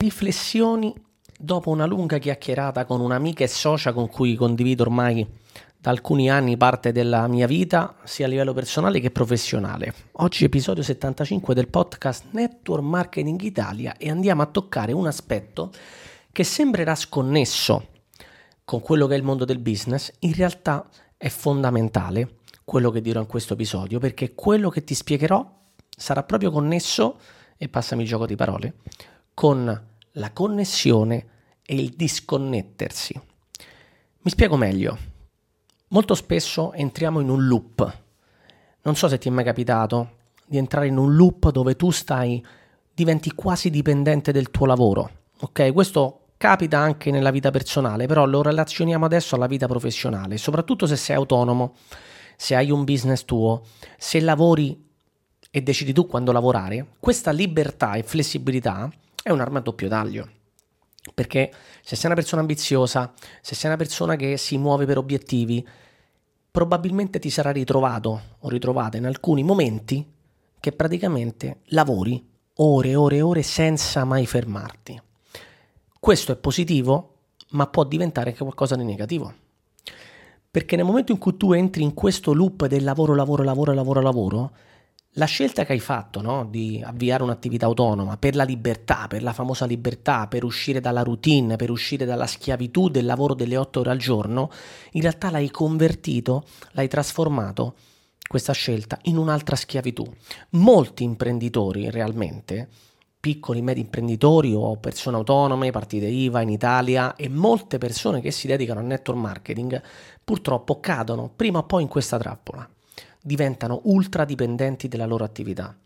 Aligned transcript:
Riflessioni 0.00 0.94
dopo 1.36 1.70
una 1.70 1.84
lunga 1.84 2.18
chiacchierata 2.18 2.84
con 2.84 3.00
un'amica 3.00 3.42
e 3.42 3.48
socia 3.48 3.92
con 3.92 4.08
cui 4.08 4.36
condivido 4.36 4.84
ormai 4.84 5.26
da 5.76 5.90
alcuni 5.90 6.30
anni 6.30 6.56
parte 6.56 6.92
della 6.92 7.26
mia 7.26 7.48
vita, 7.48 7.96
sia 8.04 8.26
a 8.26 8.28
livello 8.28 8.52
personale 8.52 9.00
che 9.00 9.10
professionale. 9.10 9.92
Oggi 10.12 10.44
episodio 10.44 10.84
75 10.84 11.52
del 11.52 11.66
podcast 11.66 12.26
Network 12.30 12.84
Marketing 12.84 13.40
Italia 13.42 13.96
e 13.96 14.08
andiamo 14.08 14.42
a 14.42 14.46
toccare 14.46 14.92
un 14.92 15.08
aspetto 15.08 15.72
che 16.30 16.44
sembrerà 16.44 16.94
sconnesso 16.94 17.88
con 18.64 18.80
quello 18.80 19.08
che 19.08 19.14
è 19.14 19.16
il 19.16 19.24
mondo 19.24 19.44
del 19.44 19.58
business, 19.58 20.12
in 20.20 20.32
realtà 20.32 20.88
è 21.16 21.28
fondamentale 21.28 22.36
quello 22.64 22.92
che 22.92 23.00
dirò 23.00 23.18
in 23.18 23.26
questo 23.26 23.54
episodio 23.54 23.98
perché 23.98 24.36
quello 24.36 24.68
che 24.68 24.84
ti 24.84 24.94
spiegherò 24.94 25.44
sarà 25.88 26.22
proprio 26.22 26.52
connesso, 26.52 27.18
e 27.56 27.68
passami 27.68 28.02
il 28.02 28.08
gioco 28.08 28.26
di 28.26 28.36
parole, 28.36 28.74
con 29.38 29.86
la 30.14 30.32
connessione 30.32 31.26
e 31.64 31.76
il 31.76 31.90
disconnettersi. 31.90 33.20
Mi 34.22 34.30
spiego 34.32 34.56
meglio. 34.56 34.98
Molto 35.90 36.16
spesso 36.16 36.72
entriamo 36.72 37.20
in 37.20 37.28
un 37.28 37.46
loop. 37.46 37.98
Non 38.82 38.96
so 38.96 39.06
se 39.06 39.16
ti 39.16 39.28
è 39.28 39.30
mai 39.30 39.44
capitato 39.44 40.16
di 40.44 40.56
entrare 40.56 40.88
in 40.88 40.96
un 40.96 41.14
loop 41.14 41.52
dove 41.52 41.76
tu 41.76 41.92
stai, 41.92 42.44
diventi 42.92 43.32
quasi 43.32 43.70
dipendente 43.70 44.32
del 44.32 44.50
tuo 44.50 44.66
lavoro. 44.66 45.08
Ok? 45.38 45.72
Questo 45.72 46.30
capita 46.36 46.80
anche 46.80 47.12
nella 47.12 47.30
vita 47.30 47.52
personale, 47.52 48.06
però 48.06 48.26
lo 48.26 48.42
relazioniamo 48.42 49.04
adesso 49.04 49.36
alla 49.36 49.46
vita 49.46 49.68
professionale, 49.68 50.36
soprattutto 50.36 50.84
se 50.84 50.96
sei 50.96 51.14
autonomo, 51.14 51.76
se 52.36 52.56
hai 52.56 52.72
un 52.72 52.82
business 52.82 53.24
tuo, 53.24 53.66
se 53.98 54.18
lavori 54.18 54.84
e 55.48 55.62
decidi 55.62 55.92
tu 55.92 56.08
quando 56.08 56.32
lavorare, 56.32 56.94
questa 56.98 57.30
libertà 57.30 57.94
e 57.94 58.02
flessibilità 58.02 58.90
è 59.28 59.32
un'arma 59.32 59.58
a 59.58 59.62
doppio 59.62 59.88
taglio. 59.88 60.28
Perché 61.14 61.52
se 61.82 61.96
sei 61.96 62.06
una 62.06 62.14
persona 62.14 62.40
ambiziosa, 62.40 63.12
se 63.40 63.54
sei 63.54 63.70
una 63.70 63.78
persona 63.78 64.16
che 64.16 64.36
si 64.36 64.58
muove 64.58 64.84
per 64.84 64.98
obiettivi, 64.98 65.66
probabilmente 66.50 67.18
ti 67.18 67.30
sarà 67.30 67.50
ritrovato 67.50 68.20
o 68.40 68.48
ritrovata 68.48 68.96
in 68.96 69.06
alcuni 69.06 69.42
momenti 69.42 70.04
che 70.60 70.72
praticamente 70.72 71.60
lavori 71.66 72.26
ore 72.54 72.88
e 72.88 72.94
ore 72.96 73.16
e 73.16 73.22
ore 73.22 73.42
senza 73.42 74.04
mai 74.04 74.26
fermarti. 74.26 75.00
Questo 76.00 76.32
è 76.32 76.36
positivo, 76.36 77.14
ma 77.50 77.66
può 77.66 77.84
diventare 77.84 78.30
anche 78.30 78.42
qualcosa 78.42 78.76
di 78.76 78.84
negativo. 78.84 79.32
Perché 80.50 80.76
nel 80.76 80.84
momento 80.84 81.12
in 81.12 81.18
cui 81.18 81.36
tu 81.36 81.52
entri 81.52 81.82
in 81.82 81.94
questo 81.94 82.32
loop 82.32 82.66
del 82.66 82.82
lavoro, 82.82 83.14
lavoro, 83.14 83.42
lavoro, 83.42 83.72
lavoro, 83.72 84.00
lavoro, 84.00 84.52
la 85.12 85.24
scelta 85.24 85.64
che 85.64 85.72
hai 85.72 85.80
fatto 85.80 86.20
no, 86.20 86.46
di 86.46 86.82
avviare 86.84 87.22
un'attività 87.22 87.66
autonoma 87.66 88.16
per 88.18 88.36
la 88.36 88.44
libertà, 88.44 89.06
per 89.08 89.22
la 89.22 89.32
famosa 89.32 89.64
libertà, 89.64 90.28
per 90.28 90.44
uscire 90.44 90.80
dalla 90.80 91.02
routine, 91.02 91.56
per 91.56 91.70
uscire 91.70 92.04
dalla 92.04 92.26
schiavitù 92.26 92.88
del 92.88 93.06
lavoro 93.06 93.34
delle 93.34 93.56
otto 93.56 93.80
ore 93.80 93.90
al 93.90 93.98
giorno, 93.98 94.50
in 94.92 95.00
realtà 95.00 95.30
l'hai 95.30 95.50
convertito, 95.50 96.44
l'hai 96.72 96.88
trasformato 96.88 97.74
questa 98.28 98.52
scelta 98.52 98.98
in 99.04 99.16
un'altra 99.16 99.56
schiavitù. 99.56 100.04
Molti 100.50 101.02
imprenditori 101.02 101.90
realmente, 101.90 102.68
piccoli 103.18 103.58
e 103.58 103.62
medi 103.62 103.80
imprenditori 103.80 104.54
o 104.54 104.76
persone 104.76 105.16
autonome, 105.16 105.70
partite 105.70 106.06
IVA 106.06 106.42
in 106.42 106.50
Italia 106.50 107.16
e 107.16 107.28
molte 107.28 107.78
persone 107.78 108.20
che 108.20 108.30
si 108.30 108.46
dedicano 108.46 108.80
al 108.80 108.86
network 108.86 109.18
marketing, 109.18 109.82
purtroppo 110.22 110.78
cadono 110.78 111.32
prima 111.34 111.58
o 111.60 111.64
poi 111.64 111.82
in 111.82 111.88
questa 111.88 112.18
trappola 112.18 112.68
diventano 113.28 113.82
ultra 113.84 114.24
dipendenti 114.24 114.88
della 114.88 115.06
loro 115.06 115.22
attività, 115.22 115.76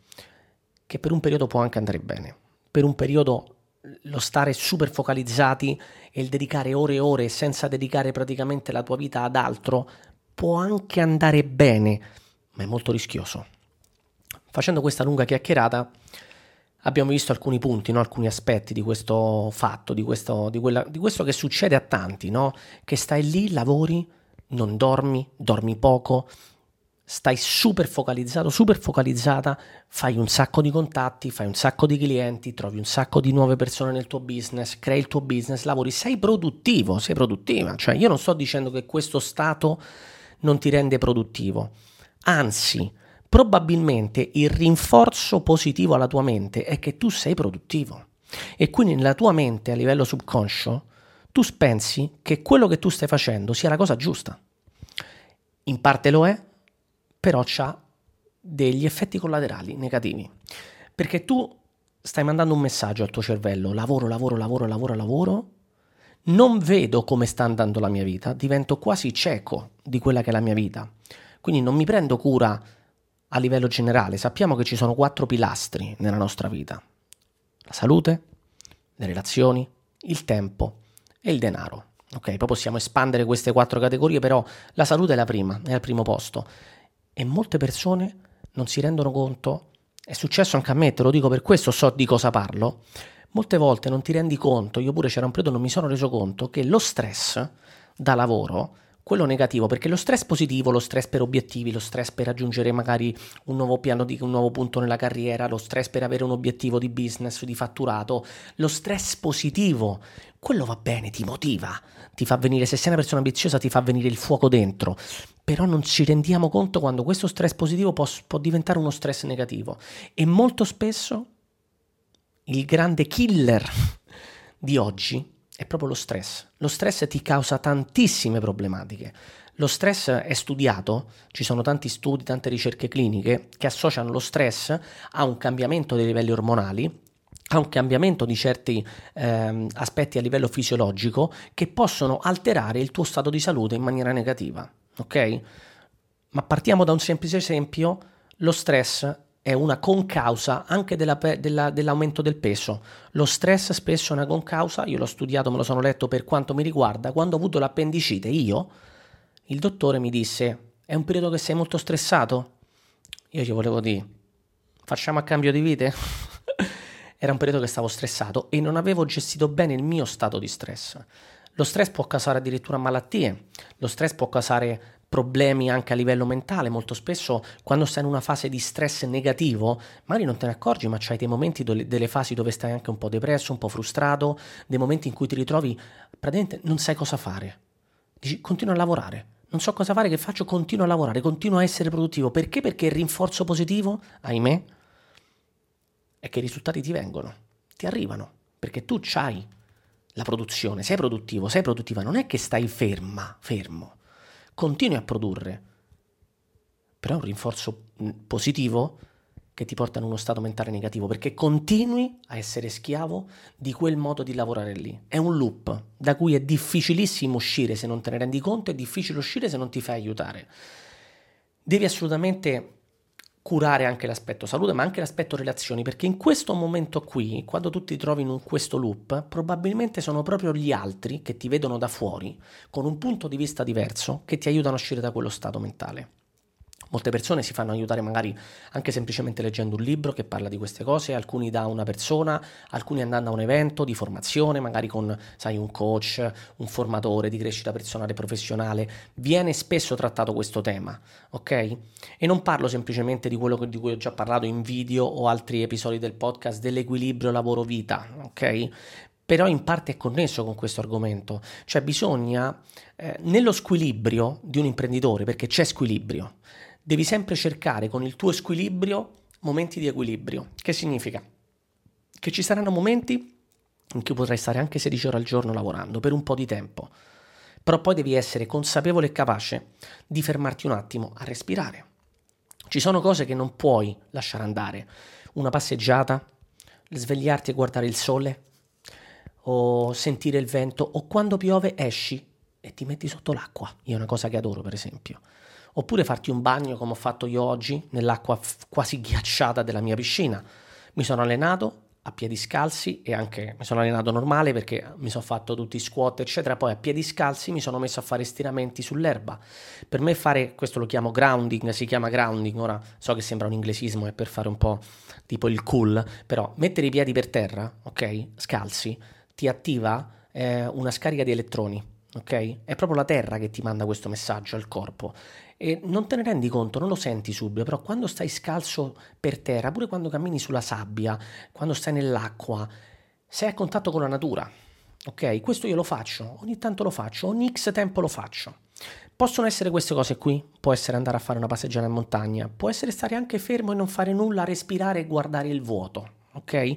che 0.87 0.99
per 0.99 1.13
un 1.13 1.21
periodo 1.21 1.47
può 1.49 1.61
anche 1.61 1.79
andare 1.79 1.99
bene. 1.99 2.35
Per 2.71 2.85
un 2.85 2.95
periodo 2.95 3.57
lo 4.03 4.21
stare 4.21 4.53
super 4.53 4.91
focalizzati 4.91 5.79
e 6.13 6.23
il 6.23 6.29
dedicare 6.29 6.73
ore 6.73 6.95
e 6.95 7.01
ore 7.01 7.29
senza 7.29 7.67
dedicare 7.67 8.13
praticamente 8.13 8.71
la 8.71 8.85
tua 8.85 8.97
vita 8.97 9.25
ad 9.25 9.35
altro 9.35 9.91
può 10.33 10.55
anche 10.57 11.01
andare 11.01 11.43
bene, 11.45 12.01
ma 12.53 12.63
è 12.63 12.67
molto 12.67 12.93
rischioso. 12.93 13.45
Facendo 14.51 14.81
questa 14.81 15.03
lunga 15.03 15.25
chiacchierata 15.25 15.91
abbiamo 16.83 17.11
visto 17.11 17.33
alcuni 17.33 17.59
punti, 17.59 17.91
no? 17.91 17.99
alcuni 17.99 18.27
aspetti 18.29 18.73
di 18.73 18.83
questo 18.83 19.51
fatto, 19.51 19.95
di 19.95 20.03
questo, 20.03 20.49
di 20.49 20.61
quella, 20.61 20.85
di 20.89 20.99
questo 20.99 21.25
che 21.25 21.33
succede 21.33 21.75
a 21.75 21.81
tanti, 21.81 22.31
no? 22.31 22.53
che 22.85 22.97
stai 22.97 23.29
lì, 23.29 23.51
lavori, 23.51 24.09
non 24.49 24.77
dormi, 24.77 25.29
dormi 25.37 25.77
poco, 25.77 26.29
stai 27.13 27.37
super 27.37 27.87
focalizzato, 27.87 28.49
super 28.49 28.79
focalizzata, 28.79 29.59
fai 29.87 30.17
un 30.17 30.29
sacco 30.29 30.63
di 30.63 30.71
contatti, 30.71 31.31
fai 31.31 31.47
un 31.47 31.53
sacco 31.53 31.87
di 31.87 31.99
clienti, 31.99 32.55
trovi 32.55 32.79
un 32.79 32.87
sacco 32.87 33.21
di 33.21 33.35
nuove 33.35 33.55
persone 33.55 33.93
nel 33.93 34.07
tuo 34.07 34.19
business, 34.19 34.79
crei 34.79 35.01
il 35.01 35.09
tuo 35.09 35.21
business, 35.21 35.65
lavori, 35.65 35.91
sei 35.91 36.17
produttivo, 36.17 36.99
sei 36.99 37.15
produttiva. 37.15 37.77
Cioè 37.77 37.97
io 37.97 38.09
non 38.09 38.19
sto 38.19 38.33
dicendo 38.33 38.71
che 38.71 38.87
questo 38.87 39.19
stato 39.19 39.79
non 40.41 40.59
ti 40.59 40.71
rende 40.71 40.97
produttivo, 40.97 41.73
anzi, 42.23 42.91
probabilmente 43.29 44.31
il 44.33 44.49
rinforzo 44.49 45.43
positivo 45.43 45.95
alla 45.95 46.07
tua 46.07 46.23
mente 46.23 46.65
è 46.65 46.79
che 46.79 46.97
tu 46.97 47.11
sei 47.11 47.35
produttivo. 47.35 48.07
E 48.57 48.71
quindi 48.71 48.95
nella 48.95 49.13
tua 49.13 49.33
mente 49.33 49.71
a 49.71 49.75
livello 49.75 50.05
subconscio 50.05 50.85
tu 51.31 51.43
pensi 51.59 52.11
che 52.23 52.41
quello 52.41 52.67
che 52.69 52.79
tu 52.79 52.89
stai 52.89 53.07
facendo 53.07 53.53
sia 53.53 53.69
la 53.69 53.77
cosa 53.77 53.97
giusta. 53.97 54.41
In 55.65 55.79
parte 55.83 56.11
lo 56.11 56.27
è, 56.27 56.51
però 57.23 57.45
ha 57.59 57.81
degli 58.41 58.85
effetti 58.85 59.17
collaterali 59.17 59.77
negativi. 59.77 60.29
Perché 60.93 61.25
tu 61.25 61.57
stai 62.01 62.25
mandando 62.25 62.53
un 62.53 62.59
messaggio 62.59 63.05
al 63.05 63.11
tuo 63.11 63.23
cervello, 63.23 63.73
lavoro, 63.73 64.09
lavoro, 64.09 64.37
lavoro, 64.37 64.67
lavoro, 64.67 64.95
lavoro, 64.97 65.51
non 66.25 66.59
vedo 66.59 67.05
come 67.05 67.27
sta 67.27 67.45
andando 67.45 67.79
la 67.79 67.89
mia 67.89 68.03
vita, 68.03 68.33
divento 68.33 68.77
quasi 68.77 69.15
cieco 69.15 69.71
di 69.85 70.01
quella 70.01 70.21
che 70.21 70.31
è 70.31 70.33
la 70.33 70.41
mia 70.41 70.53
vita. 70.53 70.91
Quindi 71.41 71.61
non 71.61 71.77
mi 71.77 71.85
prendo 71.85 72.17
cura 72.17 72.61
a 73.29 73.39
livello 73.39 73.69
generale. 73.69 74.17
Sappiamo 74.17 74.57
che 74.57 74.65
ci 74.65 74.75
sono 74.75 74.95
quattro 74.95 75.25
pilastri 75.25 75.95
nella 76.01 76.17
nostra 76.17 76.49
vita. 76.49 76.83
La 77.61 77.73
salute, 77.73 78.23
le 78.97 79.07
relazioni, 79.07 79.69
il 80.01 80.25
tempo 80.25 80.79
e 81.21 81.31
il 81.31 81.39
denaro. 81.39 81.85
Ok, 82.17 82.37
poi 82.37 82.49
possiamo 82.49 82.79
espandere 82.79 83.25
queste 83.25 83.53
quattro 83.53 83.79
categorie, 83.79 84.19
però 84.19 84.45
la 84.73 84.85
salute 84.85 85.13
è 85.13 85.17
la 85.17 85.25
prima, 85.25 85.61
è 85.65 85.73
al 85.73 85.81
primo 85.81 86.03
posto 86.03 86.47
e 87.13 87.25
molte 87.25 87.59
persone 87.59 88.17
non 88.53 88.67
si 88.67 88.81
rendono 88.81 89.11
conto, 89.11 89.71
è 90.05 90.13
successo 90.13 90.57
anche 90.57 90.71
a 90.71 90.75
me, 90.75 90.93
te 90.95 91.03
lo 91.03 91.11
dico 91.11 91.29
per 91.29 91.43
questo, 91.43 91.71
so 91.71 91.91
di 91.91 92.05
cosa 92.05 92.31
parlo, 92.31 92.85
molte 93.31 93.57
volte 93.57 93.89
non 93.89 94.03
ti 94.03 94.13
rendi 94.13 94.37
conto, 94.37 94.81
io 94.81 94.93
pure 94.93 95.09
c'era 95.09 95.27
un 95.27 95.33
periodo 95.33 95.57
non 95.57 95.63
mi 95.63 95.71
sono 95.71 95.87
reso 95.87 96.09
conto 96.09 96.49
che 96.51 96.65
lo 96.65 96.79
stress 96.79 97.49
da 97.97 98.15
lavoro 98.15 98.77
quello 99.03 99.25
negativo, 99.25 99.67
perché 99.67 99.89
lo 99.89 99.97
stress 99.97 100.25
positivo, 100.25 100.71
lo 100.71 100.79
stress 100.79 101.09
per 101.09 101.23
obiettivi, 101.23 101.73
lo 101.73 101.81
stress 101.81 102.13
per 102.13 102.27
raggiungere 102.27 102.71
magari 102.73 103.15
un 103.47 103.57
nuovo 103.57 103.79
piano 103.79 104.05
di 104.05 104.19
un 104.21 104.31
nuovo 104.31 104.51
punto 104.51 104.81
nella 104.81 104.97
carriera, 104.97 105.49
lo 105.49 105.59
stress 105.59 105.89
per 105.89 106.03
avere 106.03 106.25
un 106.25 106.31
obiettivo 106.31 106.79
di 106.79 106.89
business, 106.89 107.43
di 107.45 107.55
fatturato, 107.55 108.25
lo 108.57 108.69
stress 108.69 109.17
positivo, 109.17 110.01
quello 110.39 110.65
va 110.65 110.77
bene, 110.77 111.11
ti 111.11 111.25
motiva, 111.25 111.81
ti 112.15 112.25
fa 112.25 112.37
venire, 112.37 112.67
se 112.67 112.77
sei 112.77 112.89
una 112.89 112.97
persona 112.97 113.19
ambiziosa, 113.19 113.59
ti 113.59 113.69
fa 113.69 113.81
venire 113.81 114.09
il 114.09 114.17
fuoco 114.17 114.49
dentro. 114.49 114.97
Però 115.45 115.65
non 115.65 115.83
ci 115.83 116.05
rendiamo 116.05 116.49
conto 116.49 116.79
quando 116.79 117.03
questo 117.03 117.27
stress 117.27 117.55
positivo 117.55 117.93
può, 117.93 118.07
può 118.27 118.39
diventare 118.39 118.79
uno 118.79 118.91
stress 118.91 119.25
negativo. 119.25 119.79
E 120.15 120.25
molto 120.25 120.65
spesso 120.65 121.27
il 122.45 122.65
grande 122.65 123.07
killer 123.07 123.69
di 124.59 124.77
oggi 124.77 125.32
è 125.63 125.67
proprio 125.67 125.89
lo 125.89 125.95
stress. 125.95 126.47
Lo 126.59 126.69
stress 126.69 127.07
ti 127.07 127.23
causa 127.23 127.59
tantissime 127.59 128.41
problematiche. 128.41 129.13
Lo 129.57 129.67
stress 129.67 130.11
è 130.11 130.33
studiato, 130.33 131.11
ci 131.31 131.45
sono 131.45 131.63
tanti 131.63 131.89
studi, 131.89 132.25
tante 132.25 132.49
ricerche 132.49 132.89
cliniche 132.89 133.49
che 133.57 133.67
associano 133.67 134.11
lo 134.11 134.19
stress 134.19 134.77
a 135.13 135.25
un 135.25 135.37
cambiamento 135.37 135.95
dei 135.95 136.07
livelli 136.07 136.33
ormonali, 136.33 137.01
a 137.49 137.59
un 137.59 137.69
cambiamento 137.69 138.25
di 138.25 138.35
certi 138.35 138.85
eh, 139.15 139.67
aspetti 139.75 140.19
a 140.19 140.23
livello 140.23 140.49
fisiologico 140.49 141.33
che 141.55 141.67
possono 141.67 142.19
alterare 142.19 142.81
il 142.81 142.91
tuo 142.91 143.05
stato 143.05 143.31
di 143.31 143.41
salute 143.41 143.75
in 143.75 143.83
maniera 143.83 144.13
negativa. 144.13 144.69
Ok? 144.99 145.41
Ma 146.31 146.43
partiamo 146.43 146.85
da 146.85 146.93
un 146.93 146.99
semplice 146.99 147.37
esempio, 147.37 147.99
lo 148.39 148.53
stress 148.53 149.17
è 149.43 149.53
una 149.53 149.79
concausa 149.79 150.65
anche 150.67 150.95
della, 150.95 151.15
della, 151.15 151.71
dell'aumento 151.71 152.23
del 152.23 152.37
peso. 152.37 152.81
Lo 153.13 153.25
stress 153.25 153.73
spesso 153.73 154.13
è 154.13 154.17
una 154.17 154.27
concausa, 154.27 154.87
io 154.87 154.99
l'ho 154.99 155.07
studiato, 155.07 155.51
me 155.51 155.57
lo 155.57 155.65
sono 155.65 155.81
letto 155.81 156.07
per 156.07 156.23
quanto 156.23 156.55
mi 156.55 156.63
riguarda, 156.63 157.11
quando 157.11 157.35
ho 157.35 157.39
avuto 157.39 157.59
l'appendicite 157.59 158.29
io, 158.29 158.69
il 159.47 159.59
dottore 159.59 159.99
mi 159.99 160.11
disse, 160.11 160.75
è 160.87 160.95
un 160.95 161.05
periodo 161.05 161.29
che 161.29 161.39
sei 161.39 161.57
molto 161.57 161.77
stressato? 161.77 162.59
Io 163.31 163.43
gli 163.43 163.53
volevo 163.53 163.81
dire, 163.81 164.07
facciamo 164.85 165.19
a 165.19 165.25
cambio 165.25 165.51
di 165.51 165.61
vite? 165.61 165.93
Era 167.19 167.33
un 167.33 167.39
periodo 167.39 167.61
che 167.61 167.67
stavo 167.67 167.89
stressato 167.89 168.49
e 168.49 168.61
non 168.61 168.77
avevo 168.77 169.05
gestito 169.05 169.49
bene 169.49 169.75
il 169.75 169.83
mio 169.83 170.05
stato 170.05 170.39
di 170.39 170.47
stress. 170.47 170.97
Lo 171.55 171.65
stress 171.65 171.91
può 171.91 172.07
causare 172.07 172.39
addirittura 172.39 172.79
malattie, 172.79 173.49
lo 173.79 173.87
stress 173.89 174.15
può 174.15 174.29
causare 174.29 175.01
problemi 175.13 175.69
anche 175.69 175.93
a 175.93 175.97
livello 175.97 176.25
mentale. 176.25 176.71
Molto 176.71 176.95
spesso 176.95 177.45
quando 177.63 177.85
stai 177.85 178.03
in 178.03 178.09
una 178.09 178.23
fase 178.23 178.49
di 178.49 178.59
stress 178.59 179.05
negativo, 179.05 179.79
magari 180.07 180.25
non 180.25 180.39
te 180.39 180.47
ne 180.47 180.53
accorgi, 180.53 180.89
ma 180.89 180.97
c'hai 180.99 181.19
dei 181.19 181.29
momenti, 181.29 181.63
dove, 181.65 181.87
delle 181.87 182.09
fasi 182.09 182.33
dove 182.33 182.51
stai 182.51 182.73
anche 182.73 182.89
un 182.89 182.97
po' 182.97 183.11
depresso, 183.11 183.53
un 183.53 183.59
po' 183.59 183.69
frustrato, 183.69 184.39
dei 184.67 184.79
momenti 184.79 185.09
in 185.09 185.15
cui 185.15 185.27
ti 185.27 185.35
ritrovi 185.35 185.79
praticamente 186.19 186.61
non 186.65 186.79
sai 186.79 186.95
cosa 186.95 187.19
fare. 187.19 187.59
Dici 188.19 188.41
continua 188.41 188.73
a 188.73 188.77
lavorare. 188.79 189.27
Non 189.51 189.61
so 189.61 189.75
cosa 189.75 189.93
fare, 189.93 190.09
che 190.09 190.17
faccio? 190.17 190.47
Continuo 190.47 190.87
a 190.87 190.89
lavorare, 190.89 191.21
continuo 191.21 191.59
a 191.59 191.63
essere 191.63 191.91
produttivo. 191.91 192.31
Perché? 192.31 192.63
Perché 192.63 192.87
il 192.87 192.93
rinforzo 192.93 193.45
positivo, 193.45 194.01
ahimè, 194.23 194.65
è 196.21 196.29
che 196.31 196.39
i 196.39 196.43
risultati 196.43 196.81
ti 196.81 196.91
vengono, 196.91 197.35
ti 197.77 197.85
arrivano, 197.85 198.31
perché 198.59 198.87
tu 198.87 198.99
c'hai 199.03 199.47
la 200.15 200.23
produzione, 200.23 200.83
sei 200.83 200.97
produttivo, 200.97 201.49
sei 201.49 201.61
produttiva, 201.61 202.03
non 202.03 202.17
è 202.17 202.27
che 202.27 202.39
stai 202.39 202.67
ferma, 202.67 203.37
fermo, 203.41 203.97
continui 204.55 204.97
a 204.97 205.03
produrre, 205.03 205.63
però 206.99 207.15
è 207.15 207.17
un 207.19 207.25
rinforzo 207.25 207.91
mm, 208.03 208.11
positivo 208.27 208.99
che 209.55 209.65
ti 209.65 209.75
porta 209.75 209.99
in 209.99 210.07
uno 210.07 210.17
stato 210.17 210.41
mentale 210.41 210.71
negativo, 210.71 211.07
perché 211.07 211.35
continui 211.35 212.19
a 212.29 212.37
essere 212.37 212.69
schiavo 212.69 213.29
di 213.57 213.73
quel 213.73 213.97
modo 213.97 214.23
di 214.23 214.35
lavorare 214.35 214.73
lì. 214.73 214.99
È 215.07 215.19
un 215.19 215.37
loop 215.37 215.83
da 215.97 216.17
cui 216.17 216.35
è 216.35 216.41
difficilissimo 216.41 217.37
uscire 217.37 217.75
se 217.75 217.87
non 217.87 218.01
te 218.01 218.11
ne 218.11 218.19
rendi 218.19 218.41
conto, 218.41 218.71
è 218.71 218.75
difficile 218.75 219.19
uscire 219.19 219.49
se 219.49 219.57
non 219.57 219.71
ti 219.71 219.81
fai 219.81 219.97
aiutare. 219.97 220.49
Devi 221.63 221.85
assolutamente 221.85 222.82
curare 223.43 223.85
anche 223.85 224.07
l'aspetto 224.07 224.47
salute, 224.47 224.73
ma 224.73 224.83
anche 224.83 225.01
l'aspetto 225.01 225.37
relazioni, 225.37 225.83
perché 225.83 226.07
in 226.07 226.17
questo 226.17 226.55
momento 226.55 227.01
qui, 227.03 227.45
quando 227.45 227.71
tu 227.71 227.85
ti 227.85 227.97
trovi 227.97 228.23
in 228.23 228.41
questo 228.43 228.79
loop, 228.79 229.25
probabilmente 229.29 230.01
sono 230.01 230.23
proprio 230.23 230.53
gli 230.53 230.73
altri 230.73 231.23
che 231.23 231.37
ti 231.37 231.49
vedono 231.49 231.77
da 231.77 231.89
fuori, 231.89 232.41
con 232.71 232.87
un 232.87 232.99
punto 232.99 233.29
di 233.29 233.37
vista 233.37 233.65
diverso, 233.65 234.23
che 234.25 234.39
ti 234.39 234.49
aiutano 234.49 234.75
a 234.75 234.79
uscire 234.79 235.01
da 235.01 235.11
quello 235.11 235.29
stato 235.29 235.59
mentale. 235.59 236.22
Molte 236.93 237.09
persone 237.09 237.43
si 237.43 237.55
fanno 237.55 237.73
aiutare 237.73 238.03
magari 238.03 238.37
anche 238.73 238.93
semplicemente 238.93 239.41
leggendo 239.41 239.77
un 239.77 239.83
libro 239.83 240.13
che 240.13 240.25
parla 240.25 240.51
di 240.51 240.59
queste 240.59 240.85
cose, 240.85 241.15
alcuni 241.15 241.49
da 241.49 241.67
una 241.67 241.85
persona, 241.85 242.43
alcuni 242.69 243.01
andando 243.01 243.31
a 243.31 243.33
un 243.33 243.41
evento 243.41 243.85
di 243.85 243.95
formazione, 243.95 244.61
magari 244.61 244.89
con, 244.89 245.17
sai, 245.37 245.57
un 245.57 245.71
coach, 245.71 246.31
un 246.57 246.67
formatore 246.67 247.31
di 247.31 247.39
crescita 247.39 247.73
personale 247.73 248.13
professionale. 248.13 248.87
Viene 249.15 249.55
spesso 249.55 249.95
trattato 249.95 250.35
questo 250.35 250.61
tema, 250.61 251.01
ok? 251.31 251.51
E 252.19 252.27
non 252.27 252.43
parlo 252.43 252.69
semplicemente 252.69 253.31
di 253.31 253.37
quello 253.37 253.57
di 253.57 253.79
cui 253.79 253.93
ho 253.93 253.97
già 253.97 254.13
parlato 254.13 254.45
in 254.45 254.61
video 254.61 255.07
o 255.07 255.29
altri 255.29 255.63
episodi 255.63 255.99
del 255.99 256.13
podcast 256.13 256.61
dell'equilibrio 256.61 257.31
lavoro-vita, 257.31 258.07
ok? 258.23 258.69
però 259.25 259.47
in 259.47 259.65
parte 259.65 259.93
è 259.93 259.97
connesso 259.97 260.45
con 260.45 260.55
questo 260.55 260.81
argomento, 260.83 261.41
cioè 261.65 261.81
bisogna, 261.81 262.61
eh, 262.97 263.17
nello 263.21 263.53
squilibrio 263.53 264.41
di 264.43 264.59
un 264.59 264.67
imprenditore, 264.67 265.25
perché 265.25 265.47
c'è 265.47 265.65
squilibrio, 265.65 266.35
devi 266.83 267.05
sempre 267.05 267.37
cercare 267.37 267.89
con 267.89 268.03
il 268.03 268.17
tuo 268.17 268.33
squilibrio 268.33 269.21
momenti 269.41 269.79
di 269.79 269.87
equilibrio. 269.87 270.49
Che 270.55 270.73
significa? 270.73 271.23
Che 272.19 272.31
ci 272.31 272.43
saranno 272.43 272.71
momenti 272.71 273.39
in 273.95 274.03
cui 274.03 274.15
potrai 274.15 274.37
stare 274.37 274.59
anche 274.59 274.79
16 274.79 275.07
ore 275.07 275.17
al 275.19 275.25
giorno 275.25 275.53
lavorando 275.53 276.01
per 276.01 276.13
un 276.13 276.23
po' 276.23 276.35
di 276.35 276.47
tempo, 276.47 276.89
però 277.63 277.81
poi 277.81 277.95
devi 277.95 278.15
essere 278.15 278.47
consapevole 278.47 279.07
e 279.07 279.13
capace 279.13 279.73
di 280.07 280.23
fermarti 280.23 280.67
un 280.67 280.73
attimo 280.73 281.13
a 281.15 281.25
respirare. 281.25 281.87
Ci 282.69 282.81
sono 282.81 283.01
cose 283.01 283.25
che 283.25 283.35
non 283.35 283.55
puoi 283.55 283.95
lasciare 284.11 284.45
andare. 284.45 284.89
Una 285.35 285.51
passeggiata, 285.51 286.27
svegliarti 286.91 287.51
e 287.51 287.55
guardare 287.55 287.87
il 287.87 287.95
sole, 287.95 288.45
o 289.45 289.93
sentire 289.93 290.39
il 290.39 290.47
vento, 290.47 290.89
o 290.91 291.07
quando 291.07 291.37
piove 291.37 291.75
esci 291.77 292.25
e 292.61 292.75
ti 292.75 292.85
metti 292.85 293.09
sotto 293.09 293.33
l'acqua. 293.33 293.75
Io 293.85 293.95
è 293.95 293.97
una 293.97 294.07
cosa 294.07 294.29
che 294.29 294.37
adoro, 294.37 294.63
per 294.63 294.73
esempio 294.73 295.21
oppure 295.75 296.05
farti 296.05 296.31
un 296.31 296.43
bagno 296.43 296.77
come 296.77 296.93
ho 296.93 296.97
fatto 296.97 297.27
io 297.27 297.43
oggi 297.43 297.87
nell'acqua 297.91 298.37
f- 298.37 298.67
quasi 298.69 299.01
ghiacciata 299.01 299.63
della 299.63 299.81
mia 299.81 299.95
piscina. 299.95 300.43
Mi 300.95 301.05
sono 301.05 301.23
allenato 301.23 301.81
a 302.05 302.11
piedi 302.11 302.35
scalzi 302.35 303.01
e 303.03 303.15
anche 303.15 303.55
mi 303.57 303.65
sono 303.65 303.81
allenato 303.81 304.11
normale 304.11 304.53
perché 304.53 304.93
mi 304.97 305.09
sono 305.09 305.23
fatto 305.23 305.55
tutti 305.55 305.77
i 305.77 305.81
squat 305.81 306.21
eccetera. 306.21 306.57
Poi 306.57 306.73
a 306.73 306.77
piedi 306.77 307.03
scalzi 307.03 307.53
mi 307.53 307.61
sono 307.61 307.79
messo 307.79 308.01
a 308.01 308.03
fare 308.03 308.25
stiramenti 308.25 308.83
sull'erba. 308.83 309.39
Per 309.89 310.01
me 310.01 310.15
fare 310.15 310.55
questo 310.55 310.79
lo 310.79 310.87
chiamo 310.87 311.11
grounding 311.11 311.71
si 311.71 311.87
chiama 311.87 312.09
grounding. 312.09 312.59
Ora 312.59 312.81
so 312.99 313.15
che 313.15 313.21
sembra 313.21 313.47
un 313.47 313.53
inglesismo 313.53 314.07
è 314.07 314.13
per 314.13 314.27
fare 314.27 314.49
un 314.49 314.57
po' 314.57 314.81
tipo 315.27 315.49
il 315.49 315.63
cool 315.63 316.05
però 316.27 316.53
mettere 316.57 316.89
i 316.89 316.91
piedi 316.91 317.13
per 317.13 317.29
terra 317.29 317.73
ok 317.85 318.27
scalzi 318.37 318.99
ti 319.35 319.47
attiva 319.49 320.11
eh, 320.33 320.67
una 320.67 320.91
scarica 320.91 321.23
di 321.23 321.31
elettroni 321.31 321.92
ok 322.15 322.59
è 322.65 322.75
proprio 322.75 322.99
la 322.99 323.05
terra 323.05 323.39
che 323.39 323.51
ti 323.51 323.63
manda 323.63 323.85
questo 323.87 324.09
messaggio 324.09 324.57
al 324.57 324.69
corpo 324.69 325.15
e 325.57 325.81
non 325.85 326.09
te 326.09 326.17
ne 326.17 326.25
rendi 326.25 326.49
conto, 326.49 326.81
non 326.81 326.89
lo 326.89 326.97
senti 326.97 327.33
subito, 327.33 327.65
però 327.65 327.81
quando 327.81 328.09
stai 328.09 328.27
scalzo 328.27 328.97
per 329.21 329.39
terra, 329.39 329.71
pure 329.71 329.87
quando 329.87 330.09
cammini 330.09 330.41
sulla 330.41 330.61
sabbia, 330.61 331.17
quando 331.53 331.73
stai 331.73 331.93
nell'acqua, 331.93 332.69
sei 333.29 333.51
a 333.51 333.55
contatto 333.55 333.93
con 333.93 334.01
la 334.01 334.09
natura. 334.09 334.51
Ok? 335.05 335.41
Questo 335.41 335.69
io 335.69 335.77
lo 335.77 335.85
faccio, 335.85 336.39
ogni 336.41 336.59
tanto 336.59 336.83
lo 336.83 336.91
faccio, 336.91 337.29
ogni 337.29 337.53
X 337.53 337.71
tempo 337.71 338.01
lo 338.01 338.09
faccio. 338.09 338.57
Possono 339.15 339.47
essere 339.47 339.71
queste 339.71 339.95
cose 339.95 340.17
qui, 340.17 340.45
può 340.59 340.73
essere 340.73 340.97
andare 340.97 341.17
a 341.17 341.21
fare 341.21 341.39
una 341.39 341.47
passeggiata 341.47 341.87
in 341.87 341.93
montagna, 341.93 342.49
può 342.49 342.69
essere 342.69 342.91
stare 342.91 343.15
anche 343.15 343.39
fermo 343.39 343.71
e 343.71 343.77
non 343.77 343.87
fare 343.87 344.13
nulla, 344.13 344.43
respirare 344.43 344.99
e 344.99 345.07
guardare 345.07 345.47
il 345.47 345.63
vuoto, 345.63 346.11
ok? 346.33 346.77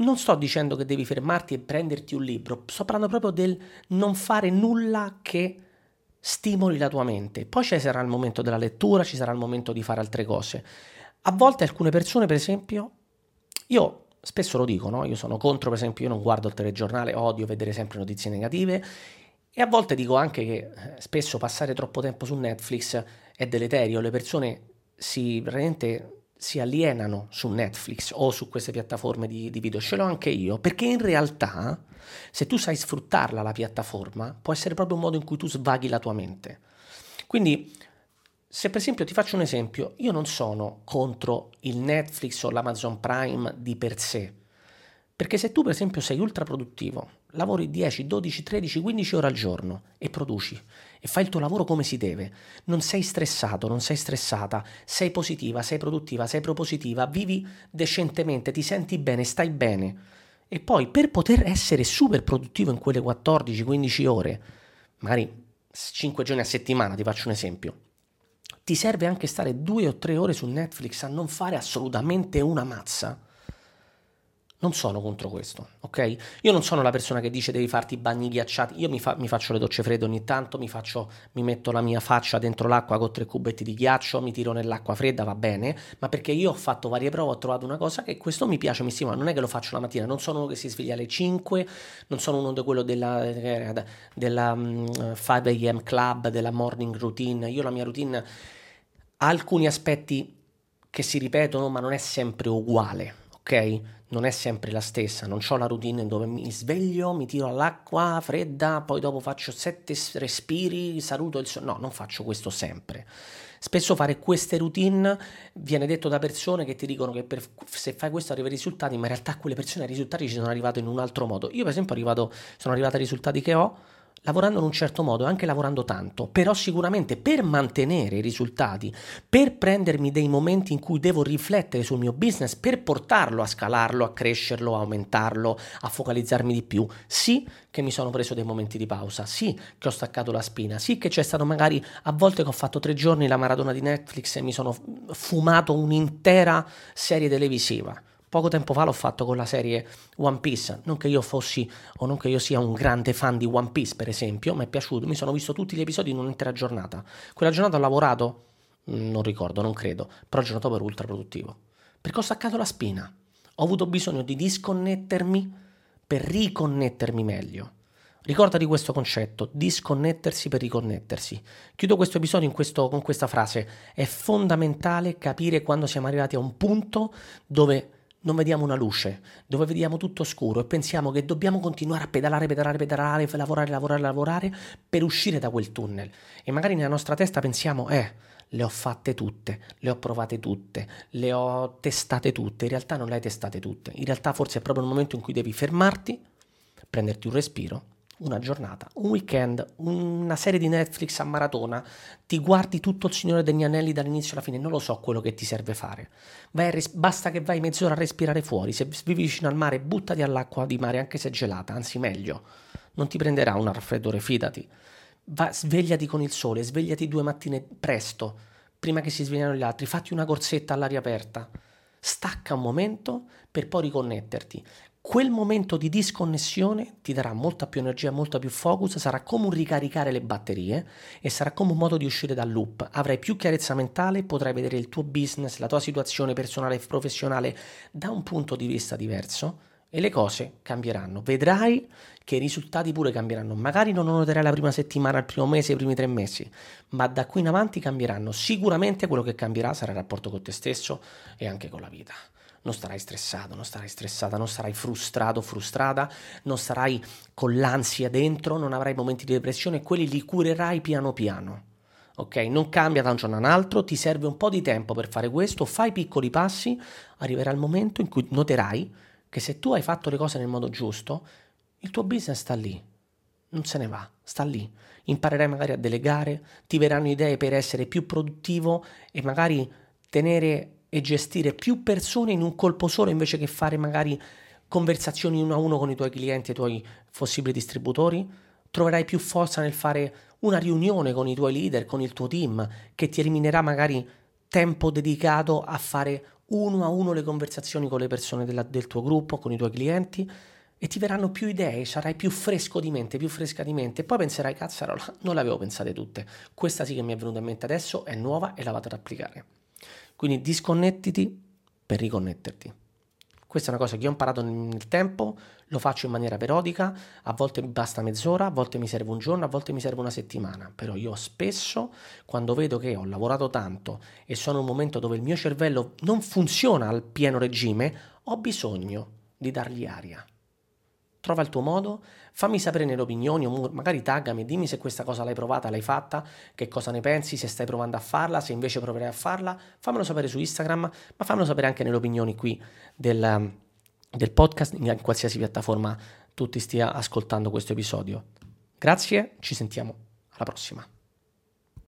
Non 0.00 0.16
sto 0.16 0.34
dicendo 0.34 0.76
che 0.76 0.84
devi 0.84 1.04
fermarti 1.04 1.54
e 1.54 1.58
prenderti 1.58 2.14
un 2.14 2.22
libro, 2.22 2.62
sto 2.66 2.84
parlando 2.84 3.08
proprio 3.08 3.30
del 3.30 3.58
non 3.88 4.14
fare 4.14 4.50
nulla 4.50 5.18
che 5.20 5.58
stimoli 6.18 6.78
la 6.78 6.88
tua 6.88 7.04
mente. 7.04 7.44
Poi 7.44 7.64
ci 7.64 7.78
sarà 7.78 8.00
il 8.00 8.08
momento 8.08 8.42
della 8.42 8.56
lettura, 8.56 9.04
ci 9.04 9.16
sarà 9.16 9.32
il 9.32 9.38
momento 9.38 9.72
di 9.72 9.82
fare 9.82 10.00
altre 10.00 10.24
cose. 10.24 10.64
A 11.22 11.32
volte 11.32 11.64
alcune 11.64 11.90
persone, 11.90 12.26
per 12.26 12.36
esempio, 12.36 12.90
io 13.68 14.06
spesso 14.22 14.56
lo 14.58 14.64
dico, 14.64 14.88
no? 14.88 15.04
Io 15.04 15.16
sono 15.16 15.36
contro, 15.36 15.68
per 15.68 15.78
esempio, 15.78 16.04
io 16.04 16.10
non 16.10 16.22
guardo 16.22 16.48
il 16.48 16.54
telegiornale, 16.54 17.14
odio 17.14 17.46
vedere 17.46 17.72
sempre 17.72 17.98
notizie 17.98 18.30
negative 18.30 18.82
e 19.52 19.62
a 19.62 19.66
volte 19.66 19.94
dico 19.94 20.16
anche 20.16 20.44
che 20.44 20.54
eh, 20.54 21.00
spesso 21.00 21.36
passare 21.36 21.74
troppo 21.74 22.00
tempo 22.00 22.24
su 22.24 22.34
Netflix 22.36 23.02
è 23.36 23.46
deleterio, 23.46 24.00
le 24.00 24.10
persone 24.10 24.62
si 24.96 25.40
veramente 25.40 26.19
si 26.40 26.58
alienano 26.58 27.26
su 27.28 27.48
Netflix 27.48 28.12
o 28.14 28.30
su 28.30 28.48
queste 28.48 28.72
piattaforme 28.72 29.26
di, 29.26 29.50
di, 29.50 29.60
video, 29.60 29.78
ce 29.78 29.96
l'ho 29.96 30.04
anche 30.04 30.30
io, 30.30 30.58
perché 30.58 30.86
in 30.86 30.98
realtà 30.98 31.78
se 32.30 32.46
tu 32.46 32.56
sai 32.56 32.76
sfruttarla 32.76 33.42
la 33.42 33.52
piattaforma, 33.52 34.34
può 34.40 34.54
essere 34.54 34.74
proprio 34.74 34.96
un 34.96 35.02
modo 35.02 35.18
in 35.18 35.24
cui 35.24 35.36
tu 35.36 35.46
svaghi 35.46 35.88
la 35.88 35.98
tua 35.98 36.14
mente. 36.14 36.60
Quindi, 37.26 37.76
se 38.48 38.70
per 38.70 38.80
esempio 38.80 39.04
ti 39.04 39.12
faccio 39.12 39.36
un 39.36 39.42
esempio, 39.42 39.92
io 39.98 40.12
non 40.12 40.24
sono 40.24 40.80
contro 40.84 41.50
il 41.60 41.76
Netflix 41.76 42.42
o 42.42 42.50
l'Amazon 42.50 43.00
Prime 43.00 43.54
di 43.58 43.76
per 43.76 44.00
sé, 44.00 44.32
perché 45.20 45.36
se 45.36 45.52
tu 45.52 45.60
per 45.60 45.72
esempio 45.72 46.00
sei 46.00 46.18
ultra 46.18 46.44
produttivo, 46.44 47.10
lavori 47.32 47.68
10, 47.68 48.06
12, 48.06 48.42
13, 48.42 48.80
15 48.80 49.16
ore 49.16 49.26
al 49.26 49.34
giorno 49.34 49.82
e 49.98 50.08
produci 50.08 50.58
e 50.98 51.06
fai 51.08 51.24
il 51.24 51.28
tuo 51.28 51.40
lavoro 51.40 51.64
come 51.64 51.82
si 51.82 51.98
deve, 51.98 52.32
non 52.64 52.80
sei 52.80 53.02
stressato, 53.02 53.68
non 53.68 53.82
sei 53.82 53.96
stressata, 53.96 54.64
sei 54.86 55.10
positiva, 55.10 55.60
sei 55.60 55.76
produttiva, 55.76 56.26
sei 56.26 56.40
propositiva, 56.40 57.04
vivi 57.04 57.46
decentemente, 57.70 58.50
ti 58.50 58.62
senti 58.62 58.96
bene, 58.96 59.24
stai 59.24 59.50
bene. 59.50 59.96
E 60.48 60.58
poi 60.58 60.88
per 60.88 61.10
poter 61.10 61.46
essere 61.46 61.84
super 61.84 62.24
produttivo 62.24 62.70
in 62.70 62.78
quelle 62.78 63.00
14-15 63.00 64.06
ore, 64.06 64.42
magari 65.00 65.30
5 65.70 66.24
giorni 66.24 66.40
a 66.40 66.46
settimana, 66.46 66.94
ti 66.94 67.02
faccio 67.02 67.28
un 67.28 67.34
esempio, 67.34 67.74
ti 68.64 68.74
serve 68.74 69.04
anche 69.04 69.26
stare 69.26 69.62
2 69.62 69.86
o 69.86 69.98
3 69.98 70.16
ore 70.16 70.32
su 70.32 70.46
Netflix 70.46 71.02
a 71.02 71.08
non 71.08 71.28
fare 71.28 71.56
assolutamente 71.56 72.40
una 72.40 72.64
mazza 72.64 73.28
non 74.60 74.74
sono 74.74 75.00
contro 75.00 75.30
questo, 75.30 75.68
ok? 75.80 76.16
Io 76.42 76.52
non 76.52 76.62
sono 76.62 76.82
la 76.82 76.90
persona 76.90 77.20
che 77.20 77.30
dice 77.30 77.50
devi 77.50 77.66
farti 77.66 77.94
i 77.94 77.96
bagni 77.96 78.28
ghiacciati, 78.28 78.78
io 78.78 78.90
mi, 78.90 79.00
fa, 79.00 79.16
mi, 79.18 79.26
faccio 79.26 79.54
le 79.54 79.58
docce 79.58 79.82
fredde 79.82 80.04
ogni 80.04 80.22
tanto, 80.24 80.58
mi, 80.58 80.68
faccio, 80.68 81.10
mi 81.32 81.42
metto 81.42 81.72
la 81.72 81.80
mia 81.80 81.98
faccia 82.00 82.38
dentro 82.38 82.68
l'acqua 82.68 82.98
con 82.98 83.10
tre 83.10 83.24
cubetti 83.24 83.64
di 83.64 83.72
ghiaccio, 83.72 84.20
mi 84.20 84.32
tiro 84.32 84.52
nell'acqua 84.52 84.94
fredda, 84.94 85.24
va 85.24 85.34
bene, 85.34 85.74
ma 85.98 86.10
perché 86.10 86.32
io 86.32 86.50
ho 86.50 86.54
fatto 86.54 86.90
varie 86.90 87.08
prove, 87.08 87.30
ho 87.32 87.38
trovato 87.38 87.64
una 87.64 87.78
cosa 87.78 88.02
che 88.02 88.18
questo 88.18 88.46
mi 88.46 88.58
piace, 88.58 88.82
mi 88.82 88.90
stimola, 88.90 89.16
non 89.16 89.28
è 89.28 89.32
che 89.32 89.40
lo 89.40 89.46
faccio 89.46 89.74
la 89.74 89.80
mattina, 89.80 90.04
non 90.04 90.20
sono 90.20 90.40
uno 90.40 90.48
che 90.48 90.56
si 90.56 90.68
sveglia 90.68 90.92
alle 90.92 91.08
5, 91.08 91.66
non 92.08 92.20
sono 92.20 92.38
uno 92.38 92.52
di 92.52 92.62
quello 92.62 92.82
della, 92.82 93.32
della 94.14 94.52
um, 94.52 95.14
5 95.14 95.68
am 95.68 95.82
club, 95.82 96.28
della 96.28 96.50
morning 96.50 96.94
routine, 96.96 97.48
io 97.48 97.62
la 97.62 97.70
mia 97.70 97.84
routine 97.84 98.18
ha 99.16 99.26
alcuni 99.26 99.66
aspetti 99.66 100.36
che 100.90 101.02
si 101.02 101.18
ripetono, 101.18 101.70
ma 101.70 101.80
non 101.80 101.94
è 101.94 101.98
sempre 101.98 102.50
uguale, 102.50 103.14
ok? 103.36 103.98
Non 104.10 104.24
è 104.24 104.30
sempre 104.30 104.72
la 104.72 104.80
stessa, 104.80 105.26
non 105.26 105.40
ho 105.46 105.56
la 105.56 105.66
routine 105.66 106.06
dove 106.06 106.26
mi 106.26 106.50
sveglio, 106.50 107.12
mi 107.12 107.26
tiro 107.26 107.46
all'acqua 107.46 108.20
fredda, 108.22 108.80
poi 108.80 109.00
dopo 109.00 109.20
faccio 109.20 109.52
sette 109.52 109.94
respiri, 110.14 111.00
saluto 111.00 111.38
il 111.38 111.46
sole. 111.46 111.66
No, 111.66 111.76
non 111.80 111.90
faccio 111.90 112.24
questo 112.24 112.50
sempre. 112.50 113.06
Spesso 113.62 113.94
fare 113.94 114.18
queste 114.18 114.56
routine 114.56 115.18
viene 115.54 115.86
detto 115.86 116.08
da 116.08 116.18
persone 116.18 116.64
che 116.64 116.74
ti 116.74 116.86
dicono 116.86 117.12
che 117.12 117.24
per, 117.24 117.44
se 117.66 117.92
fai 117.92 118.10
questo 118.10 118.32
arrivi 118.32 118.48
ai 118.48 118.54
risultati, 118.54 118.96
ma 118.96 119.02
in 119.02 119.12
realtà 119.12 119.36
quelle 119.36 119.54
persone 119.54 119.84
ai 119.84 119.90
risultati 119.90 120.26
ci 120.26 120.34
sono 120.34 120.48
arrivate 120.48 120.80
in 120.80 120.86
un 120.86 120.98
altro 120.98 121.26
modo. 121.26 121.48
Io 121.52 121.62
per 121.62 121.72
esempio 121.72 121.94
arrivato, 121.94 122.32
sono 122.56 122.72
arrivato 122.72 122.94
ai 122.94 123.02
risultati 123.02 123.40
che 123.40 123.54
ho 123.54 123.76
lavorando 124.22 124.58
in 124.58 124.64
un 124.64 124.72
certo 124.72 125.02
modo, 125.02 125.24
anche 125.24 125.46
lavorando 125.46 125.84
tanto, 125.84 126.26
però 126.26 126.52
sicuramente 126.52 127.16
per 127.16 127.42
mantenere 127.42 128.16
i 128.16 128.20
risultati, 128.20 128.94
per 129.28 129.56
prendermi 129.56 130.10
dei 130.10 130.28
momenti 130.28 130.72
in 130.72 130.78
cui 130.78 131.00
devo 131.00 131.22
riflettere 131.22 131.82
sul 131.82 131.98
mio 131.98 132.12
business, 132.12 132.54
per 132.54 132.82
portarlo 132.82 133.42
a 133.42 133.46
scalarlo, 133.46 134.04
a 134.04 134.12
crescerlo, 134.12 134.76
a 134.76 134.80
aumentarlo, 134.80 135.58
a 135.80 135.88
focalizzarmi 135.88 136.52
di 136.52 136.62
più, 136.62 136.86
sì 137.06 137.46
che 137.70 137.82
mi 137.82 137.90
sono 137.90 138.10
preso 138.10 138.34
dei 138.34 138.44
momenti 138.44 138.76
di 138.76 138.86
pausa, 138.86 139.24
sì 139.24 139.58
che 139.78 139.88
ho 139.88 139.92
staccato 139.92 140.32
la 140.32 140.42
spina, 140.42 140.78
sì 140.78 140.98
che 140.98 141.08
c'è 141.08 141.22
stato 141.22 141.44
magari 141.44 141.82
a 142.02 142.12
volte 142.12 142.42
che 142.42 142.48
ho 142.48 142.52
fatto 142.52 142.78
tre 142.78 142.94
giorni 142.94 143.26
la 143.26 143.36
maratona 143.36 143.72
di 143.72 143.80
Netflix 143.80 144.36
e 144.36 144.42
mi 144.42 144.52
sono 144.52 144.76
fumato 145.12 145.74
un'intera 145.74 146.66
serie 146.92 147.28
televisiva 147.28 148.00
Poco 148.30 148.46
tempo 148.46 148.74
fa 148.74 148.84
l'ho 148.84 148.92
fatto 148.92 149.24
con 149.24 149.36
la 149.36 149.44
serie 149.44 149.84
One 150.18 150.38
Piece, 150.38 150.82
non 150.84 150.96
che 150.96 151.08
io 151.08 151.20
fossi 151.20 151.68
o 151.96 152.06
non 152.06 152.16
che 152.16 152.28
io 152.28 152.38
sia 152.38 152.60
un 152.60 152.74
grande 152.74 153.12
fan 153.12 153.36
di 153.36 153.44
One 153.44 153.70
Piece, 153.70 153.96
per 153.96 154.08
esempio, 154.08 154.54
mi 154.54 154.66
è 154.66 154.68
piaciuto, 154.68 155.04
mi 155.04 155.16
sono 155.16 155.32
visto 155.32 155.52
tutti 155.52 155.74
gli 155.74 155.80
episodi 155.80 156.10
in 156.10 156.18
un'intera 156.18 156.52
giornata. 156.52 157.02
Quella 157.34 157.50
giornata 157.50 157.76
ho 157.76 157.80
lavorato? 157.80 158.44
Mm, 158.88 159.10
non 159.10 159.22
ricordo, 159.22 159.62
non 159.62 159.72
credo, 159.72 160.08
però 160.28 160.42
il 160.42 160.46
giorno 160.46 160.60
dopo 160.60 160.76
ero 160.76 160.84
ultra 160.84 161.08
produttivo. 161.08 161.56
Perché 162.00 162.20
ho 162.20 162.22
staccato 162.22 162.56
la 162.56 162.64
spina. 162.64 163.12
Ho 163.56 163.64
avuto 163.64 163.86
bisogno 163.86 164.22
di 164.22 164.36
disconnettermi 164.36 165.52
per 166.06 166.22
riconnettermi 166.22 167.24
meglio. 167.24 167.72
Ricordati 168.22 168.64
questo 168.64 168.92
concetto, 168.92 169.48
disconnettersi 169.50 170.48
per 170.48 170.60
riconnettersi. 170.60 171.42
Chiudo 171.74 171.96
questo 171.96 172.18
episodio 172.18 172.48
questo, 172.52 172.88
con 172.88 173.02
questa 173.02 173.26
frase. 173.26 173.68
È 173.92 174.04
fondamentale 174.04 175.18
capire 175.18 175.62
quando 175.62 175.88
siamo 175.88 176.06
arrivati 176.06 176.36
a 176.36 176.38
un 176.38 176.56
punto 176.56 177.12
dove 177.44 177.98
non 178.22 178.36
vediamo 178.36 178.64
una 178.64 178.74
luce, 178.74 179.20
dove 179.46 179.64
vediamo 179.64 179.96
tutto 179.96 180.24
scuro 180.24 180.60
e 180.60 180.64
pensiamo 180.64 181.10
che 181.10 181.24
dobbiamo 181.24 181.60
continuare 181.60 182.04
a 182.04 182.08
pedalare, 182.08 182.46
pedalare, 182.46 182.78
pedalare, 182.78 183.28
lavorare, 183.32 183.70
lavorare, 183.70 184.00
lavorare 184.00 184.54
per 184.88 185.02
uscire 185.02 185.38
da 185.38 185.50
quel 185.50 185.72
tunnel. 185.72 186.10
E 186.44 186.52
magari 186.52 186.74
nella 186.74 186.88
nostra 186.88 187.14
testa 187.14 187.40
pensiamo, 187.40 187.88
eh, 187.88 188.12
le 188.48 188.62
ho 188.62 188.68
fatte 188.68 189.14
tutte, 189.14 189.60
le 189.78 189.90
ho 189.90 189.96
provate 189.96 190.38
tutte, 190.38 190.86
le 191.10 191.32
ho 191.32 191.78
testate 191.80 192.32
tutte. 192.32 192.64
In 192.64 192.70
realtà 192.70 192.96
non 192.96 193.08
le 193.08 193.14
hai 193.14 193.20
testate 193.20 193.60
tutte. 193.60 193.92
In 193.94 194.04
realtà 194.04 194.32
forse 194.32 194.58
è 194.58 194.62
proprio 194.62 194.84
il 194.84 194.90
momento 194.90 195.16
in 195.16 195.22
cui 195.22 195.32
devi 195.32 195.52
fermarti, 195.52 196.20
prenderti 196.88 197.26
un 197.26 197.32
respiro 197.32 197.82
una 198.20 198.38
giornata, 198.38 198.88
un 198.94 199.10
weekend, 199.10 199.64
una 199.76 200.36
serie 200.36 200.58
di 200.58 200.68
Netflix 200.68 201.18
a 201.20 201.24
maratona, 201.24 201.84
ti 202.26 202.38
guardi 202.38 202.80
tutto 202.80 203.06
il 203.06 203.12
Signore 203.12 203.42
degli 203.42 203.64
Anelli 203.64 203.92
dall'inizio 203.92 204.32
alla 204.32 204.42
fine, 204.42 204.58
non 204.58 204.70
lo 204.70 204.78
so 204.78 204.98
quello 204.98 205.20
che 205.20 205.34
ti 205.34 205.44
serve 205.44 205.74
fare. 205.74 206.10
Res- 206.52 206.92
basta 206.92 207.30
che 207.30 207.40
vai 207.40 207.60
mezz'ora 207.60 207.94
a 207.94 207.96
respirare 207.96 208.42
fuori, 208.42 208.72
se 208.72 208.88
vivi 209.04 209.22
vicino 209.22 209.48
al 209.48 209.54
mare, 209.54 209.80
buttati 209.80 210.22
all'acqua 210.22 210.66
di 210.66 210.78
mare 210.78 210.98
anche 210.98 211.18
se 211.18 211.30
gelata, 211.30 211.72
anzi 211.72 211.98
meglio, 211.98 212.42
non 212.94 213.08
ti 213.08 213.18
prenderà 213.18 213.54
un 213.54 213.72
raffreddore, 213.72 214.20
fidati. 214.20 214.68
Va, 215.24 215.52
svegliati 215.52 216.06
con 216.06 216.22
il 216.22 216.32
sole, 216.32 216.62
svegliati 216.62 217.08
due 217.08 217.22
mattine 217.22 217.60
presto, 217.62 218.38
prima 218.78 219.00
che 219.00 219.10
si 219.10 219.24
svegliano 219.24 219.54
gli 219.54 219.62
altri, 219.62 219.86
fatti 219.86 220.12
una 220.12 220.24
corsetta 220.24 220.74
all'aria 220.74 220.98
aperta. 220.98 221.48
Stacca 222.00 222.54
un 222.54 222.62
momento 222.62 223.28
per 223.50 223.68
poi 223.68 223.82
riconnetterti 223.82 224.64
quel 225.02 225.30
momento 225.30 225.78
di 225.78 225.88
disconnessione 225.88 226.98
ti 227.00 227.14
darà 227.14 227.32
molta 227.32 227.66
più 227.66 227.80
energia, 227.80 228.10
molta 228.10 228.38
più 228.38 228.50
focus, 228.50 228.98
sarà 228.98 229.22
come 229.22 229.46
un 229.46 229.50
ricaricare 229.50 230.12
le 230.12 230.20
batterie 230.20 230.86
e 231.22 231.30
sarà 231.30 231.52
come 231.52 231.72
un 231.72 231.78
modo 231.78 231.96
di 231.96 232.04
uscire 232.04 232.34
dal 232.34 232.52
loop. 232.52 232.86
Avrai 232.92 233.18
più 233.18 233.36
chiarezza 233.36 233.74
mentale, 233.74 234.24
potrai 234.24 234.52
vedere 234.52 234.76
il 234.76 234.90
tuo 234.90 235.02
business, 235.02 235.56
la 235.56 235.68
tua 235.68 235.80
situazione 235.80 236.34
personale 236.34 236.74
e 236.74 236.86
professionale 236.86 237.56
da 237.90 238.10
un 238.10 238.22
punto 238.22 238.56
di 238.56 238.66
vista 238.66 238.94
diverso 238.94 239.68
e 239.90 240.00
le 240.00 240.08
cose 240.08 240.58
cambieranno. 240.62 241.20
Vedrai 241.20 241.86
che 242.24 242.36
i 242.36 242.38
risultati 242.38 242.92
pure 242.92 243.10
cambieranno. 243.10 243.54
Magari 243.54 243.92
non 243.92 244.06
lo 244.06 244.12
noterai 244.12 244.42
la 244.42 244.52
prima 244.52 244.70
settimana, 244.70 245.18
il 245.18 245.24
primo 245.24 245.46
mese, 245.46 245.72
i 245.72 245.76
primi 245.76 245.94
tre 245.94 246.06
mesi, 246.06 246.48
ma 246.90 247.08
da 247.08 247.26
qui 247.26 247.40
in 247.40 247.48
avanti 247.48 247.80
cambieranno. 247.80 248.30
Sicuramente 248.30 249.08
quello 249.08 249.22
che 249.22 249.34
cambierà 249.34 249.74
sarà 249.74 249.90
il 249.90 249.98
rapporto 249.98 250.30
con 250.30 250.40
te 250.40 250.52
stesso 250.52 251.02
e 251.36 251.46
anche 251.48 251.68
con 251.68 251.80
la 251.80 251.88
vita 251.88 252.14
non 252.62 252.74
starai 252.74 252.98
stressato, 252.98 253.54
non 253.54 253.64
starai 253.64 253.88
stressata, 253.88 254.36
non 254.36 254.48
sarai 254.48 254.74
frustrato, 254.74 255.40
frustrata, 255.40 256.10
non 256.42 256.58
sarai 256.58 257.02
con 257.32 257.56
l'ansia 257.56 258.10
dentro, 258.10 258.58
non 258.58 258.72
avrai 258.72 258.94
momenti 258.94 259.24
di 259.24 259.32
depressione 259.32 259.82
quelli 259.82 260.06
li 260.06 260.22
curerai 260.22 260.80
piano 260.80 261.12
piano. 261.12 261.68
Ok? 262.16 262.36
Non 262.36 262.68
cambia 262.68 263.02
da 263.02 263.10
un 263.10 263.16
giorno 263.16 263.36
all'altro, 263.36 263.82
ti 263.82 263.96
serve 263.96 264.26
un 264.26 264.36
po' 264.36 264.50
di 264.50 264.60
tempo 264.60 264.92
per 264.92 265.08
fare 265.08 265.30
questo, 265.30 265.64
fai 265.64 265.90
piccoli 265.90 266.28
passi, 266.28 266.78
arriverà 267.18 267.50
il 267.50 267.56
momento 267.56 268.02
in 268.02 268.08
cui 268.08 268.26
noterai 268.28 268.92
che 269.30 269.40
se 269.40 269.58
tu 269.58 269.72
hai 269.72 269.80
fatto 269.80 270.10
le 270.10 270.18
cose 270.18 270.38
nel 270.38 270.48
modo 270.48 270.68
giusto, 270.68 271.26
il 271.78 271.90
tuo 271.90 272.02
business 272.02 272.40
sta 272.40 272.54
lì, 272.54 272.82
non 273.50 273.64
se 273.64 273.78
ne 273.78 273.86
va, 273.86 274.06
sta 274.22 274.44
lì. 274.44 274.70
Imparerai 275.04 275.48
magari 275.48 275.72
a 275.72 275.76
delegare, 275.76 276.44
ti 276.66 276.76
verranno 276.76 277.08
idee 277.08 277.36
per 277.36 277.54
essere 277.54 277.86
più 277.86 278.04
produttivo 278.04 278.84
e 279.10 279.22
magari 279.22 279.72
tenere 280.10 280.72
e 280.88 281.00
gestire 281.00 281.54
più 281.54 281.82
persone 281.82 282.32
in 282.32 282.42
un 282.42 282.54
colpo 282.56 282.88
solo 282.88 283.10
invece 283.10 283.38
che 283.38 283.46
fare 283.46 283.76
magari 283.76 284.20
conversazioni 284.68 285.40
uno 285.40 285.54
a 285.54 285.58
uno 285.58 285.78
con 285.78 285.90
i 285.90 285.96
tuoi 285.96 286.10
clienti 286.10 286.50
e 286.50 286.52
i 286.52 286.56
tuoi 286.56 286.86
possibili 287.16 287.52
distributori? 287.52 288.28
Troverai 288.70 289.04
più 289.04 289.18
forza 289.18 289.62
nel 289.62 289.72
fare 289.72 290.14
una 290.40 290.58
riunione 290.58 291.12
con 291.12 291.28
i 291.28 291.34
tuoi 291.34 291.52
leader, 291.52 291.86
con 291.86 292.00
il 292.00 292.12
tuo 292.12 292.26
team, 292.26 292.68
che 292.94 293.08
ti 293.08 293.20
eliminerà 293.20 293.62
magari 293.62 294.06
tempo 294.48 294.90
dedicato 294.90 295.62
a 295.62 295.78
fare 295.78 296.24
uno 296.50 296.84
a 296.84 296.88
uno 296.88 297.12
le 297.12 297.22
conversazioni 297.22 297.88
con 297.88 298.00
le 298.00 298.06
persone 298.06 298.44
della, 298.44 298.62
del 298.62 298.86
tuo 298.86 299.02
gruppo, 299.02 299.38
con 299.38 299.52
i 299.52 299.56
tuoi 299.56 299.70
clienti 299.70 300.30
e 300.82 300.86
ti 300.86 300.98
verranno 300.98 301.30
più 301.30 301.46
idee, 301.46 301.84
sarai 301.84 302.14
più 302.14 302.30
fresco 302.30 302.80
di 302.80 302.90
mente, 302.90 303.18
più 303.18 303.28
fresca 303.28 303.62
di 303.62 303.72
mente 303.72 304.00
e 304.00 304.04
poi 304.04 304.18
penserai 304.18 304.54
cazzarola, 304.54 305.04
non 305.22 305.34
le 305.34 305.40
avevo 305.40 305.58
pensate 305.58 305.92
tutte. 305.92 306.26
Questa 306.54 306.84
sì 306.84 306.94
che 306.94 307.02
mi 307.02 307.12
è 307.12 307.16
venuta 307.16 307.38
in 307.38 307.44
mente 307.44 307.66
adesso, 307.66 308.04
è 308.04 308.14
nuova 308.14 308.54
e 308.54 308.64
la 308.64 308.72
vado 308.72 308.86
ad 308.86 308.94
applicare. 308.94 309.44
Quindi 310.16 310.40
disconnettiti 310.40 311.42
per 311.84 311.98
riconnetterti. 311.98 312.79
Questa 313.50 313.72
è 313.72 313.74
una 313.74 313.82
cosa 313.82 313.96
che 313.96 314.06
ho 314.06 314.10
imparato 314.10 314.42
nel 314.42 314.86
tempo, 314.86 315.36
lo 315.66 315.80
faccio 315.80 316.06
in 316.06 316.12
maniera 316.12 316.36
periodica, 316.36 316.96
a 317.24 317.32
volte 317.32 317.60
basta 317.64 318.00
mezz'ora, 318.00 318.46
a 318.46 318.50
volte 318.50 318.78
mi 318.78 318.86
serve 318.86 319.10
un 319.10 319.18
giorno, 319.18 319.44
a 319.44 319.48
volte 319.48 319.72
mi 319.72 319.80
serve 319.80 319.98
una 319.98 320.10
settimana, 320.10 320.70
però 320.72 320.94
io 320.94 321.16
spesso 321.16 321.92
quando 322.26 322.54
vedo 322.54 322.78
che 322.78 322.94
ho 322.94 323.04
lavorato 323.04 323.50
tanto 323.50 324.00
e 324.24 324.36
sono 324.36 324.58
in 324.58 324.62
un 324.62 324.70
momento 324.70 325.00
dove 325.00 325.16
il 325.16 325.22
mio 325.22 325.34
cervello 325.34 325.94
non 326.02 326.22
funziona 326.22 326.86
al 326.86 327.02
pieno 327.02 327.38
regime, 327.38 328.20
ho 328.22 328.36
bisogno 328.36 329.08
di 329.36 329.50
dargli 329.50 329.84
aria 329.84 330.24
trova 331.20 331.42
il 331.42 331.48
tuo 331.48 331.60
modo, 331.60 332.02
fammi 332.32 332.58
sapere 332.58 332.84
nelle 332.84 333.02
opinioni 333.02 333.46
o 333.46 333.68
magari 333.72 334.02
taggami 334.02 334.44
dimmi 334.44 334.66
se 334.66 334.78
questa 334.78 335.04
cosa 335.04 335.22
l'hai 335.24 335.34
provata, 335.34 335.70
l'hai 335.70 335.82
fatta, 335.82 336.24
che 336.54 336.68
cosa 336.68 336.90
ne 336.90 337.00
pensi, 337.00 337.36
se 337.36 337.46
stai 337.46 337.66
provando 337.66 337.96
a 337.96 338.00
farla, 338.00 338.40
se 338.40 338.52
invece 338.52 338.80
proverai 338.80 339.08
a 339.08 339.12
farla, 339.12 339.58
fammelo 339.78 340.04
sapere 340.04 340.28
su 340.28 340.38
Instagram, 340.38 340.80
ma 340.80 341.24
fammelo 341.24 341.46
sapere 341.46 341.66
anche 341.66 341.84
nelle 341.84 341.96
opinioni 341.96 342.34
qui 342.34 342.60
del, 342.94 343.52
del 344.10 344.30
podcast, 344.30 344.74
in 344.74 344.98
qualsiasi 345.02 345.38
piattaforma 345.38 345.96
tu 346.34 346.48
ti 346.48 346.58
stia 346.58 346.92
ascoltando 346.92 347.50
questo 347.50 347.72
episodio. 347.72 348.24
Grazie, 348.78 349.36
ci 349.40 349.54
sentiamo 349.54 349.94
alla 350.30 350.44
prossima. 350.44 350.99